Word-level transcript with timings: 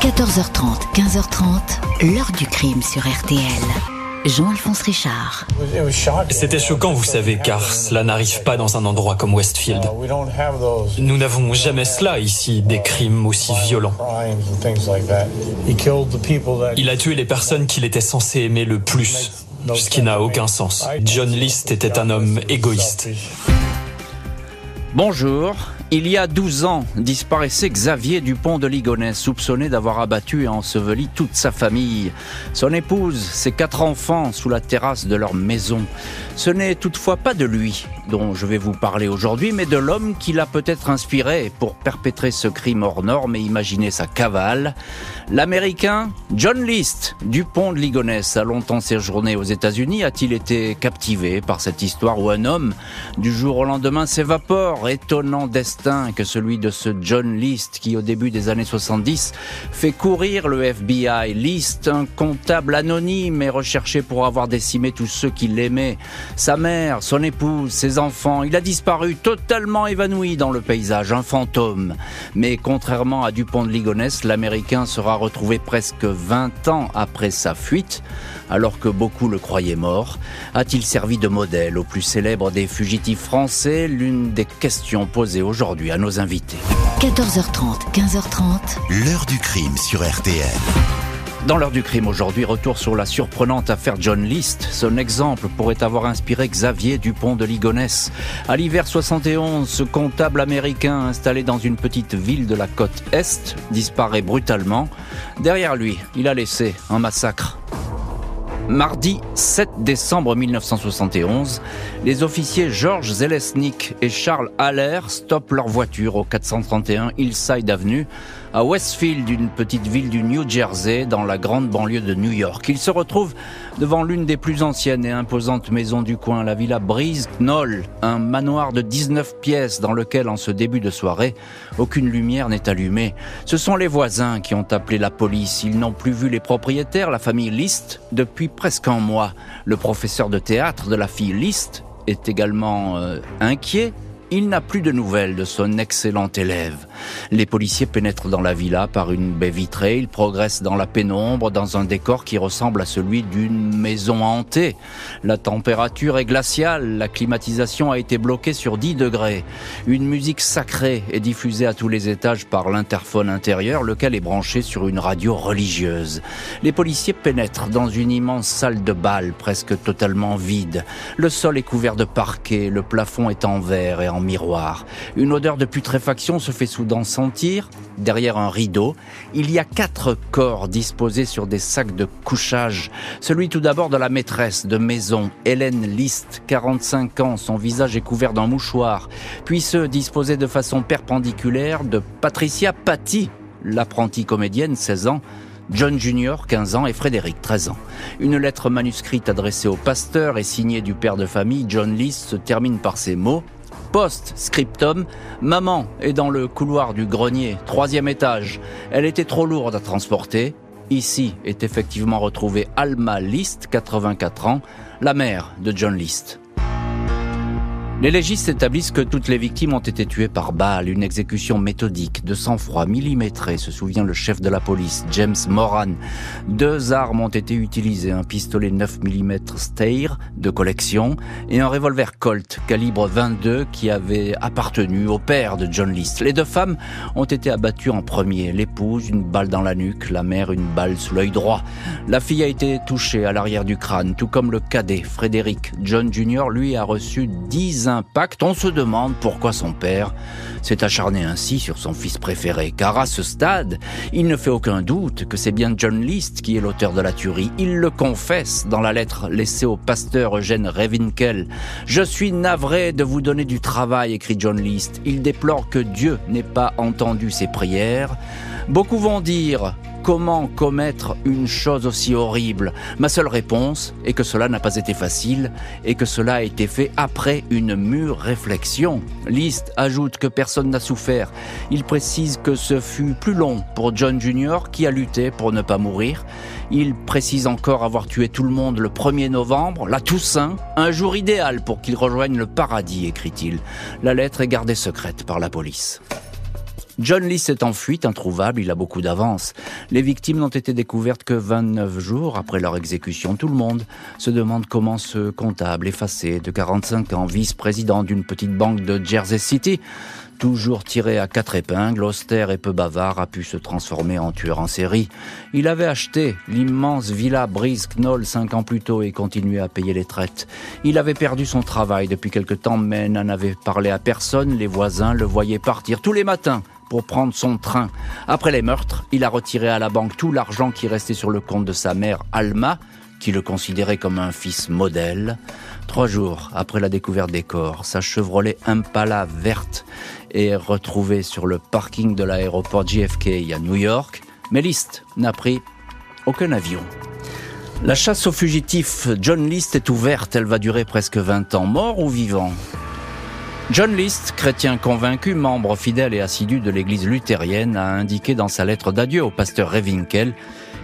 14h30, 0.00 0.94
15h30, 0.94 2.14
l'heure 2.14 2.30
du 2.38 2.46
crime 2.46 2.80
sur 2.82 3.02
RTL. 3.02 3.40
Jean-Alphonse 4.24 4.82
Richard. 4.82 5.44
C'était 6.30 6.60
choquant, 6.60 6.92
vous 6.92 7.02
savez, 7.02 7.38
car 7.42 7.60
cela 7.60 8.04
n'arrive 8.04 8.44
pas 8.44 8.56
dans 8.56 8.76
un 8.76 8.84
endroit 8.84 9.16
comme 9.16 9.34
Westfield. 9.34 9.82
Nous 10.98 11.16
n'avons 11.16 11.52
jamais 11.52 11.84
cela 11.84 12.20
ici, 12.20 12.62
des 12.62 12.80
crimes 12.80 13.26
aussi 13.26 13.52
violents. 13.66 13.94
Il 16.76 16.90
a 16.90 16.96
tué 16.96 17.16
les 17.16 17.24
personnes 17.24 17.66
qu'il 17.66 17.84
était 17.84 18.00
censé 18.00 18.42
aimer 18.42 18.64
le 18.64 18.78
plus, 18.78 19.32
ce 19.74 19.90
qui 19.90 20.02
n'a 20.02 20.20
aucun 20.20 20.46
sens. 20.46 20.86
John 21.02 21.30
List 21.32 21.72
était 21.72 21.98
un 21.98 22.08
homme 22.10 22.38
égoïste. 22.48 23.08
Bonjour. 24.94 25.56
Il 25.90 26.06
y 26.06 26.18
a 26.18 26.26
12 26.26 26.66
ans, 26.66 26.84
disparaissait 26.96 27.70
Xavier 27.70 28.20
Dupont 28.20 28.58
de 28.58 28.66
Ligonnès, 28.66 29.18
soupçonné 29.18 29.70
d'avoir 29.70 30.00
abattu 30.00 30.42
et 30.42 30.48
enseveli 30.48 31.08
toute 31.14 31.34
sa 31.34 31.50
famille, 31.50 32.12
son 32.52 32.74
épouse, 32.74 33.18
ses 33.18 33.52
quatre 33.52 33.80
enfants 33.80 34.30
sous 34.32 34.50
la 34.50 34.60
terrasse 34.60 35.06
de 35.06 35.16
leur 35.16 35.32
maison. 35.32 35.80
Ce 36.36 36.50
n'est 36.50 36.74
toutefois 36.74 37.16
pas 37.16 37.32
de 37.32 37.46
lui 37.46 37.86
dont 38.10 38.34
je 38.34 38.44
vais 38.44 38.58
vous 38.58 38.72
parler 38.72 39.08
aujourd'hui, 39.08 39.52
mais 39.52 39.64
de 39.64 39.78
l'homme 39.78 40.14
qui 40.18 40.34
l'a 40.34 40.46
peut-être 40.46 40.90
inspiré 40.90 41.50
pour 41.58 41.74
perpétrer 41.74 42.30
ce 42.32 42.48
crime 42.48 42.82
hors 42.82 43.02
norme 43.02 43.36
et 43.36 43.40
imaginer 43.40 43.90
sa 43.90 44.06
cavale. 44.06 44.74
L'Américain 45.30 46.10
John 46.34 46.64
List, 46.64 47.16
Dupont 47.24 47.72
de 47.72 47.78
Ligonnès, 47.78 48.36
a 48.36 48.44
longtemps 48.44 48.80
séjourné 48.80 49.36
aux 49.36 49.42
États-Unis. 49.42 50.04
A-t-il 50.04 50.32
été 50.32 50.74
captivé 50.74 51.40
par 51.40 51.60
cette 51.60 51.82
histoire 51.82 52.18
où 52.18 52.30
un 52.30 52.44
homme, 52.44 52.74
du 53.18 53.32
jour 53.32 53.58
au 53.58 53.64
lendemain, 53.64 54.06
s'évapore 54.06 54.88
Étonnant 54.88 55.46
destin 55.46 55.77
que 56.16 56.24
celui 56.24 56.58
de 56.58 56.70
ce 56.70 56.94
John 57.00 57.36
List 57.36 57.78
qui, 57.80 57.96
au 57.96 58.02
début 58.02 58.30
des 58.30 58.48
années 58.48 58.64
70, 58.64 59.32
fait 59.70 59.92
courir 59.92 60.48
le 60.48 60.64
FBI. 60.64 61.32
List, 61.34 61.88
un 61.88 62.04
comptable 62.04 62.74
anonyme 62.74 63.40
et 63.42 63.48
recherché 63.48 64.02
pour 64.02 64.26
avoir 64.26 64.48
décimé 64.48 64.90
tous 64.90 65.06
ceux 65.06 65.30
qui 65.30 65.46
l'aimaient. 65.46 65.96
Sa 66.34 66.56
mère, 66.56 67.02
son 67.02 67.22
épouse, 67.22 67.70
ses 67.70 67.98
enfants. 67.98 68.42
Il 68.42 68.56
a 68.56 68.60
disparu 68.60 69.14
totalement 69.14 69.86
évanoui 69.86 70.36
dans 70.36 70.50
le 70.50 70.60
paysage, 70.60 71.12
un 71.12 71.22
fantôme. 71.22 71.94
Mais 72.34 72.56
contrairement 72.56 73.24
à 73.24 73.30
Dupont 73.30 73.64
de 73.64 73.70
Ligonnès, 73.70 74.24
l'Américain 74.24 74.84
sera 74.84 75.14
retrouvé 75.14 75.60
presque 75.60 76.04
20 76.04 76.68
ans 76.68 76.88
après 76.94 77.30
sa 77.30 77.54
fuite, 77.54 78.02
alors 78.50 78.80
que 78.80 78.88
beaucoup 78.88 79.28
le 79.28 79.38
croyaient 79.38 79.76
mort. 79.76 80.18
A-t-il 80.54 80.84
servi 80.84 81.18
de 81.18 81.28
modèle 81.28 81.78
au 81.78 81.84
plus 81.84 82.02
célèbre 82.02 82.50
des 82.50 82.66
fugitifs 82.66 83.20
français? 83.20 83.86
L'une 83.86 84.32
des 84.32 84.44
questions 84.44 85.06
posées 85.06 85.42
aujourd'hui 85.42 85.67
à 85.68 85.98
nos 85.98 86.18
invités. 86.18 86.56
14h30, 87.00 87.92
15h30. 87.92 89.04
L'heure 89.04 89.26
du 89.26 89.38
crime 89.38 89.76
sur 89.76 90.00
RTL. 90.02 90.46
Dans 91.46 91.58
l'heure 91.58 91.70
du 91.70 91.82
crime 91.82 92.08
aujourd'hui, 92.08 92.46
retour 92.46 92.78
sur 92.78 92.96
la 92.96 93.04
surprenante 93.04 93.68
affaire 93.68 93.96
John 93.98 94.24
List. 94.24 94.66
Son 94.72 94.96
exemple 94.96 95.48
pourrait 95.48 95.82
avoir 95.82 96.06
inspiré 96.06 96.48
Xavier 96.48 96.96
Dupont 96.96 97.36
de 97.36 97.44
Ligonnès. 97.44 98.10
À 98.48 98.56
l'hiver 98.56 98.86
71, 98.86 99.68
ce 99.68 99.82
comptable 99.82 100.40
américain 100.40 100.98
installé 101.00 101.42
dans 101.42 101.58
une 101.58 101.76
petite 101.76 102.14
ville 102.14 102.46
de 102.46 102.54
la 102.54 102.66
côte 102.66 103.04
Est 103.12 103.54
disparaît 103.70 104.22
brutalement. 104.22 104.88
Derrière 105.40 105.76
lui, 105.76 105.98
il 106.16 106.28
a 106.28 106.34
laissé 106.34 106.74
un 106.88 106.98
massacre. 106.98 107.58
Mardi 108.68 109.18
7 109.34 109.66
décembre 109.78 110.36
1971, 110.36 111.62
les 112.04 112.22
officiers 112.22 112.68
Georges 112.68 113.12
Zelesnik 113.12 113.94
et 114.02 114.10
Charles 114.10 114.50
Haller 114.58 115.00
stoppent 115.08 115.52
leur 115.52 115.68
voiture 115.68 116.16
au 116.16 116.24
431 116.24 117.12
Hillside 117.16 117.70
Avenue 117.70 118.06
à 118.54 118.64
Westfield, 118.64 119.28
une 119.28 119.48
petite 119.48 119.86
ville 119.86 120.08
du 120.08 120.22
New 120.22 120.48
Jersey, 120.48 121.04
dans 121.04 121.24
la 121.24 121.36
grande 121.36 121.68
banlieue 121.68 122.00
de 122.00 122.14
New 122.14 122.32
York. 122.32 122.66
Il 122.68 122.78
se 122.78 122.90
retrouve 122.90 123.34
devant 123.78 124.02
l'une 124.02 124.24
des 124.24 124.36
plus 124.36 124.62
anciennes 124.62 125.04
et 125.04 125.10
imposantes 125.10 125.70
maisons 125.70 126.02
du 126.02 126.16
coin, 126.16 126.44
la 126.44 126.54
villa 126.54 126.78
Breeze 126.78 127.28
Knoll, 127.38 127.84
un 128.02 128.18
manoir 128.18 128.72
de 128.72 128.80
19 128.80 129.40
pièces 129.40 129.80
dans 129.80 129.92
lequel, 129.92 130.28
en 130.28 130.36
ce 130.36 130.50
début 130.50 130.80
de 130.80 130.90
soirée, 130.90 131.34
aucune 131.76 132.08
lumière 132.08 132.48
n'est 132.48 132.68
allumée. 132.68 133.14
Ce 133.44 133.56
sont 133.56 133.76
les 133.76 133.88
voisins 133.88 134.40
qui 134.40 134.54
ont 134.54 134.66
appelé 134.70 134.98
la 134.98 135.10
police. 135.10 135.62
Ils 135.64 135.78
n'ont 135.78 135.92
plus 135.92 136.12
vu 136.12 136.28
les 136.28 136.40
propriétaires, 136.40 137.10
la 137.10 137.18
famille 137.18 137.50
List, 137.50 138.00
depuis 138.12 138.48
presque 138.48 138.88
un 138.88 139.00
mois. 139.00 139.34
Le 139.66 139.76
professeur 139.76 140.30
de 140.30 140.38
théâtre 140.38 140.88
de 140.88 140.96
la 140.96 141.06
fille 141.06 141.34
List 141.34 141.84
est 142.06 142.28
également 142.28 142.96
euh, 142.96 143.20
inquiet 143.40 143.92
il 144.30 144.48
n'a 144.48 144.60
plus 144.60 144.82
de 144.82 144.92
nouvelles 144.92 145.36
de 145.36 145.44
son 145.44 145.78
excellent 145.78 146.28
élève. 146.36 146.86
Les 147.30 147.46
policiers 147.46 147.86
pénètrent 147.86 148.28
dans 148.28 148.40
la 148.40 148.54
villa 148.54 148.88
par 148.88 149.12
une 149.12 149.32
baie 149.32 149.50
vitrée, 149.50 149.98
ils 149.98 150.08
progressent 150.08 150.62
dans 150.62 150.76
la 150.76 150.86
pénombre, 150.86 151.50
dans 151.50 151.76
un 151.76 151.84
décor 151.84 152.24
qui 152.24 152.38
ressemble 152.38 152.80
à 152.80 152.86
celui 152.86 153.22
d'une 153.22 153.76
maison 153.76 154.22
hantée. 154.22 154.76
La 155.22 155.36
température 155.36 156.18
est 156.18 156.24
glaciale, 156.24 156.98
la 156.98 157.08
climatisation 157.08 157.90
a 157.90 157.98
été 157.98 158.18
bloquée 158.18 158.52
sur 158.52 158.78
10 158.78 158.94
degrés. 158.94 159.44
Une 159.86 160.06
musique 160.06 160.40
sacrée 160.40 161.04
est 161.12 161.20
diffusée 161.20 161.66
à 161.66 161.74
tous 161.74 161.88
les 161.88 162.08
étages 162.08 162.46
par 162.46 162.70
l'interphone 162.70 163.28
intérieur, 163.28 163.82
lequel 163.82 164.14
est 164.14 164.20
branché 164.20 164.62
sur 164.62 164.88
une 164.88 164.98
radio 164.98 165.34
religieuse. 165.34 166.22
Les 166.62 166.72
policiers 166.72 167.12
pénètrent 167.12 167.68
dans 167.68 167.88
une 167.88 168.10
immense 168.10 168.46
salle 168.46 168.82
de 168.82 168.92
bal, 168.92 169.32
presque 169.32 169.80
totalement 169.82 170.36
vide. 170.36 170.84
Le 171.16 171.28
sol 171.28 171.58
est 171.58 171.62
couvert 171.62 171.96
de 171.96 172.04
parquet, 172.04 172.70
le 172.70 172.82
plafond 172.82 173.30
est 173.30 173.44
en 173.44 173.60
verre 173.60 174.00
et 174.00 174.08
en 174.08 174.20
miroir. 174.20 174.86
Une 175.16 175.32
odeur 175.32 175.56
de 175.56 175.64
putréfaction 175.64 176.38
se 176.38 176.52
fait 176.52 176.66
soudain 176.66 176.87
sentir. 177.04 177.70
Derrière 177.96 178.36
un 178.36 178.48
rideau, 178.48 178.94
il 179.34 179.50
y 179.50 179.58
a 179.58 179.64
quatre 179.64 180.16
corps 180.30 180.68
disposés 180.68 181.24
sur 181.24 181.46
des 181.46 181.58
sacs 181.58 181.96
de 181.96 182.06
couchage. 182.24 182.90
Celui 183.20 183.48
tout 183.48 183.60
d'abord 183.60 183.88
de 183.88 183.96
la 183.96 184.08
maîtresse 184.08 184.66
de 184.66 184.78
maison, 184.78 185.30
Hélène 185.44 185.82
List, 185.82 186.42
45 186.46 187.20
ans, 187.20 187.36
son 187.36 187.56
visage 187.56 187.96
est 187.96 188.00
couvert 188.00 188.32
d'un 188.32 188.46
mouchoir. 188.46 189.08
Puis 189.44 189.60
ceux 189.60 189.88
disposés 189.88 190.36
de 190.36 190.46
façon 190.46 190.82
perpendiculaire 190.82 191.84
de 191.84 192.00
Patricia 192.20 192.72
Paty, 192.72 193.30
l'apprentie 193.64 194.24
comédienne, 194.24 194.76
16 194.76 195.06
ans, 195.08 195.20
John 195.70 195.98
Junior, 195.98 196.46
15 196.46 196.76
ans, 196.76 196.86
et 196.86 196.92
Frédéric, 196.92 197.42
13 197.42 197.70
ans. 197.70 197.76
Une 198.20 198.36
lettre 198.36 198.70
manuscrite 198.70 199.28
adressée 199.28 199.68
au 199.68 199.76
pasteur 199.76 200.38
et 200.38 200.42
signée 200.42 200.80
du 200.80 200.94
père 200.94 201.16
de 201.16 201.26
famille, 201.26 201.66
John 201.68 201.94
List, 201.94 202.28
se 202.28 202.36
termine 202.36 202.78
par 202.78 202.96
ces 202.96 203.16
mots. 203.16 203.42
Post-scriptum, 203.92 205.06
maman 205.40 205.86
est 206.00 206.12
dans 206.12 206.30
le 206.30 206.46
couloir 206.46 206.94
du 206.94 207.06
grenier, 207.06 207.56
troisième 207.66 208.08
étage. 208.08 208.60
Elle 208.90 209.04
était 209.04 209.24
trop 209.24 209.46
lourde 209.46 209.74
à 209.74 209.80
transporter. 209.80 210.54
Ici 210.90 211.34
est 211.44 211.62
effectivement 211.62 212.18
retrouvée 212.18 212.68
Alma 212.76 213.20
List, 213.20 213.66
84 213.70 214.46
ans, 214.46 214.60
la 215.00 215.14
mère 215.14 215.54
de 215.60 215.76
John 215.76 215.96
List. 215.96 216.40
Les 218.00 218.12
légistes 218.12 218.48
établissent 218.48 218.92
que 218.92 219.00
toutes 219.00 219.26
les 219.26 219.38
victimes 219.38 219.74
ont 219.74 219.80
été 219.80 220.06
tuées 220.06 220.28
par 220.28 220.52
balle, 220.52 220.88
une 220.88 221.02
exécution 221.02 221.58
méthodique, 221.58 222.24
de 222.24 222.32
sang-froid, 222.32 222.86
millimétré, 222.86 223.56
se 223.56 223.72
souvient 223.72 224.04
le 224.04 224.12
chef 224.12 224.40
de 224.40 224.48
la 224.48 224.60
police, 224.60 225.04
James 225.10 225.34
Moran. 225.48 225.94
Deux 226.46 226.92
armes 226.92 227.22
ont 227.22 227.28
été 227.28 227.54
utilisées, 227.54 228.12
un 228.12 228.22
pistolet 228.22 228.70
9 228.70 229.00
mm 229.02 229.38
Steyr 229.56 230.16
de 230.36 230.48
collection 230.50 231.16
et 231.48 231.58
un 231.58 231.66
revolver 231.66 232.20
Colt 232.20 232.60
calibre 232.68 233.08
22 233.08 233.66
qui 233.72 233.90
avait 233.90 234.32
appartenu 234.40 235.08
au 235.08 235.18
père 235.18 235.56
de 235.56 235.66
John 235.68 235.90
List. 235.90 236.20
Les 236.20 236.32
deux 236.32 236.44
femmes 236.44 236.76
ont 237.16 237.24
été 237.24 237.50
abattues 237.50 237.90
en 237.90 238.02
premier, 238.02 238.52
l'épouse 238.52 239.08
une 239.08 239.24
balle 239.24 239.48
dans 239.48 239.62
la 239.62 239.74
nuque, 239.74 240.10
la 240.10 240.22
mère 240.22 240.52
une 240.52 240.72
balle 240.76 240.96
sous 240.96 241.16
l'œil 241.16 241.32
droit. 241.32 241.64
La 242.06 242.20
fille 242.20 242.44
a 242.44 242.46
été 242.46 242.78
touchée 242.86 243.24
à 243.24 243.32
l'arrière 243.32 243.64
du 243.64 243.76
crâne, 243.76 244.14
tout 244.14 244.28
comme 244.28 244.52
le 244.52 244.60
cadet, 244.60 245.02
Frédéric. 245.02 245.72
John 245.82 246.12
Jr. 246.12 246.44
lui 246.52 246.76
a 246.76 246.84
reçu 246.84 247.26
10 247.26 247.87
on 248.42 248.54
se 248.54 248.68
demande 248.68 249.14
pourquoi 249.20 249.52
son 249.52 249.72
père 249.72 250.14
s'est 250.62 250.84
acharné 250.84 251.24
ainsi 251.24 251.58
sur 251.58 251.78
son 251.78 251.92
fils 251.92 252.18
préféré. 252.18 252.72
Car 252.76 252.98
à 252.98 253.06
ce 253.06 253.22
stade, 253.22 253.78
il 254.12 254.26
ne 254.26 254.36
fait 254.36 254.50
aucun 254.50 254.82
doute 254.82 255.26
que 255.26 255.36
c'est 255.36 255.52
bien 255.52 255.74
John 255.76 256.00
List 256.00 256.42
qui 256.42 256.56
est 256.56 256.60
l'auteur 256.60 256.92
de 256.92 257.00
la 257.00 257.12
tuerie. 257.12 257.50
Il 257.58 257.76
le 257.76 257.90
confesse 257.90 258.66
dans 258.68 258.80
la 258.80 258.92
lettre 258.92 259.28
laissée 259.28 259.66
au 259.66 259.76
pasteur 259.76 260.36
Eugène 260.36 260.68
Revinkel. 260.68 261.48
Je 261.86 262.02
suis 262.02 262.32
navré 262.32 262.92
de 262.92 263.04
vous 263.04 263.20
donner 263.20 263.44
du 263.44 263.60
travail, 263.60 264.12
écrit 264.12 264.36
John 264.38 264.60
List. 264.60 265.00
Il 265.04 265.22
déplore 265.22 265.68
que 265.68 265.78
Dieu 265.78 266.18
n'ait 266.28 266.42
pas 266.42 266.74
entendu 266.76 267.30
ses 267.30 267.48
prières. 267.48 268.16
Beaucoup 268.68 268.98
vont 268.98 269.20
dire 269.20 269.74
comment 270.02 270.46
commettre 270.46 271.16
une 271.24 271.46
chose 271.46 271.86
aussi 271.86 272.14
horrible? 272.14 272.72
Ma 272.98 273.08
seule 273.08 273.28
réponse 273.28 273.94
est 274.04 274.12
que 274.12 274.22
cela 274.22 274.48
n'a 274.48 274.60
pas 274.60 274.76
été 274.76 274.94
facile 274.94 275.52
et 275.84 275.94
que 275.94 276.04
cela 276.04 276.36
a 276.36 276.42
été 276.42 276.66
fait 276.66 276.90
après 276.96 277.44
une 277.50 277.76
mûre 277.76 278.18
réflexion. 278.18 279.00
List 279.26 279.72
ajoute 279.76 280.18
que 280.18 280.26
personne 280.26 280.70
n'a 280.70 280.80
souffert. 280.80 281.30
Il 281.70 281.84
précise 281.84 282.38
que 282.42 282.54
ce 282.54 282.80
fut 282.80 283.14
plus 283.14 283.34
long 283.34 283.64
pour 283.74 283.94
John 283.96 284.20
Jr. 284.20 284.70
qui 284.72 284.86
a 284.86 284.90
lutté 284.90 285.30
pour 285.30 285.52
ne 285.52 285.62
pas 285.62 285.78
mourir. 285.78 286.24
Il 286.70 286.94
précise 286.94 287.46
encore 287.46 287.84
avoir 287.84 288.06
tué 288.06 288.28
tout 288.28 288.42
le 288.42 288.50
monde 288.50 288.78
le 288.78 288.88
1er 288.88 289.28
novembre, 289.28 289.88
la 289.88 290.00
Toussaint, 290.00 290.56
un 290.76 290.90
jour 290.90 291.16
idéal 291.16 291.62
pour 291.62 291.80
qu'il 291.80 291.96
rejoigne 291.96 292.36
le 292.36 292.46
paradis, 292.46 293.06
écrit-il. 293.06 293.58
La 294.02 294.14
lettre 294.14 294.42
est 294.42 294.48
gardée 294.48 294.74
secrète 294.74 295.24
par 295.24 295.38
la 295.38 295.50
police. 295.50 296.00
John 296.98 297.28
List 297.28 297.48
est 297.48 297.62
en 297.62 297.72
fuite, 297.72 298.04
introuvable, 298.04 298.60
il 298.60 298.70
a 298.70 298.74
beaucoup 298.74 299.00
d'avance. 299.00 299.52
Les 299.90 300.02
victimes 300.02 300.38
n'ont 300.38 300.48
été 300.48 300.74
découvertes 300.74 301.22
que 301.22 301.34
29 301.34 301.98
jours 302.00 302.36
après 302.36 302.58
leur 302.58 302.76
exécution. 302.76 303.36
Tout 303.36 303.46
le 303.46 303.54
monde 303.54 303.84
se 304.18 304.30
demande 304.30 304.66
comment 304.66 304.98
ce 304.98 305.30
comptable 305.30 305.86
effacé 305.86 306.40
de 306.40 306.50
45 306.50 307.12
ans, 307.12 307.26
vice-président 307.26 308.02
d'une 308.02 308.24
petite 308.24 308.56
banque 308.56 308.80
de 308.80 309.00
Jersey 309.04 309.38
City, 309.38 309.80
Toujours 310.38 310.84
tiré 310.84 311.18
à 311.18 311.26
quatre 311.26 311.56
épingles, 311.56 312.04
austère 312.04 312.52
et 312.52 312.58
peu 312.58 312.70
bavard, 312.70 313.18
a 313.18 313.26
pu 313.26 313.42
se 313.42 313.56
transformer 313.56 314.20
en 314.20 314.30
tueur 314.30 314.60
en 314.60 314.68
série. 314.68 315.08
Il 315.52 315.66
avait 315.66 315.86
acheté 315.86 316.36
l'immense 316.46 317.10
villa 317.10 317.48
Brise 317.48 317.88
Knoll 317.96 318.24
cinq 318.24 318.54
ans 318.54 318.62
plus 318.62 318.80
tôt 318.80 319.02
et 319.02 319.10
continuait 319.10 319.58
à 319.58 319.68
payer 319.68 319.92
les 319.92 320.04
traites. 320.04 320.46
Il 320.84 320.96
avait 320.96 321.14
perdu 321.14 321.44
son 321.44 321.62
travail 321.62 322.06
depuis 322.06 322.30
quelque 322.30 322.54
temps, 322.54 322.76
mais 322.76 323.08
n'en 323.08 323.28
avait 323.28 323.56
parlé 323.64 323.90
à 323.90 323.98
personne. 323.98 324.56
Les 324.56 324.68
voisins 324.68 325.12
le 325.12 325.24
voyaient 325.24 325.58
partir 325.58 326.00
tous 326.00 326.12
les 326.12 326.22
matins 326.22 326.62
pour 326.88 327.04
prendre 327.04 327.34
son 327.34 327.58
train. 327.58 327.90
Après 328.26 328.52
les 328.52 328.62
meurtres, 328.62 329.04
il 329.12 329.24
a 329.24 329.28
retiré 329.28 329.68
à 329.68 329.78
la 329.78 329.88
banque 329.88 330.16
tout 330.16 330.32
l'argent 330.32 330.70
qui 330.70 330.88
restait 330.88 331.14
sur 331.14 331.30
le 331.30 331.40
compte 331.40 331.64
de 331.64 331.72
sa 331.72 331.94
mère, 331.94 332.22
Alma, 332.32 332.78
qui 333.20 333.32
le 333.32 333.42
considérait 333.42 333.96
comme 333.96 334.18
un 334.18 334.32
fils 334.32 334.68
modèle. 334.68 335.38
Trois 335.86 336.06
jours 336.06 336.50
après 336.54 336.80
la 336.80 336.88
découverte 336.88 337.30
des 337.30 337.42
corps, 337.42 337.84
sa 337.84 338.00
Chevrolet 338.00 338.56
Impala 338.66 339.26
verte 339.26 339.84
est 340.30 340.54
retrouvée 340.54 341.22
sur 341.22 341.46
le 341.46 341.58
parking 341.58 342.14
de 342.14 342.24
l'aéroport 342.24 342.86
JFK 342.86 343.52
à 343.54 343.58
New 343.58 343.74
York. 343.74 344.22
Mais 344.50 344.62
List 344.62 345.02
n'a 345.16 345.32
pris 345.32 345.60
aucun 346.26 346.52
avion. 346.52 346.80
La 347.82 347.94
chasse 347.94 348.26
aux 348.26 348.32
fugitifs 348.32 349.08
John 349.20 349.48
List 349.48 349.76
est 349.76 349.88
ouverte, 349.88 350.34
elle 350.34 350.44
va 350.44 350.58
durer 350.58 350.84
presque 350.84 351.16
20 351.16 351.54
ans, 351.54 351.66
mort 351.66 352.00
ou 352.00 352.08
vivant? 352.08 352.52
John 353.70 353.94
List, 353.94 354.32
chrétien 354.34 354.78
convaincu, 354.78 355.34
membre 355.34 355.76
fidèle 355.76 356.14
et 356.14 356.20
assidu 356.20 356.58
de 356.58 356.70
l'église 356.70 357.06
luthérienne, 357.06 357.76
a 357.76 357.84
indiqué 357.84 358.34
dans 358.34 358.48
sa 358.48 358.64
lettre 358.64 358.92
d'adieu 358.92 359.22
au 359.22 359.30
pasteur 359.30 359.70
Revinkel 359.70 360.32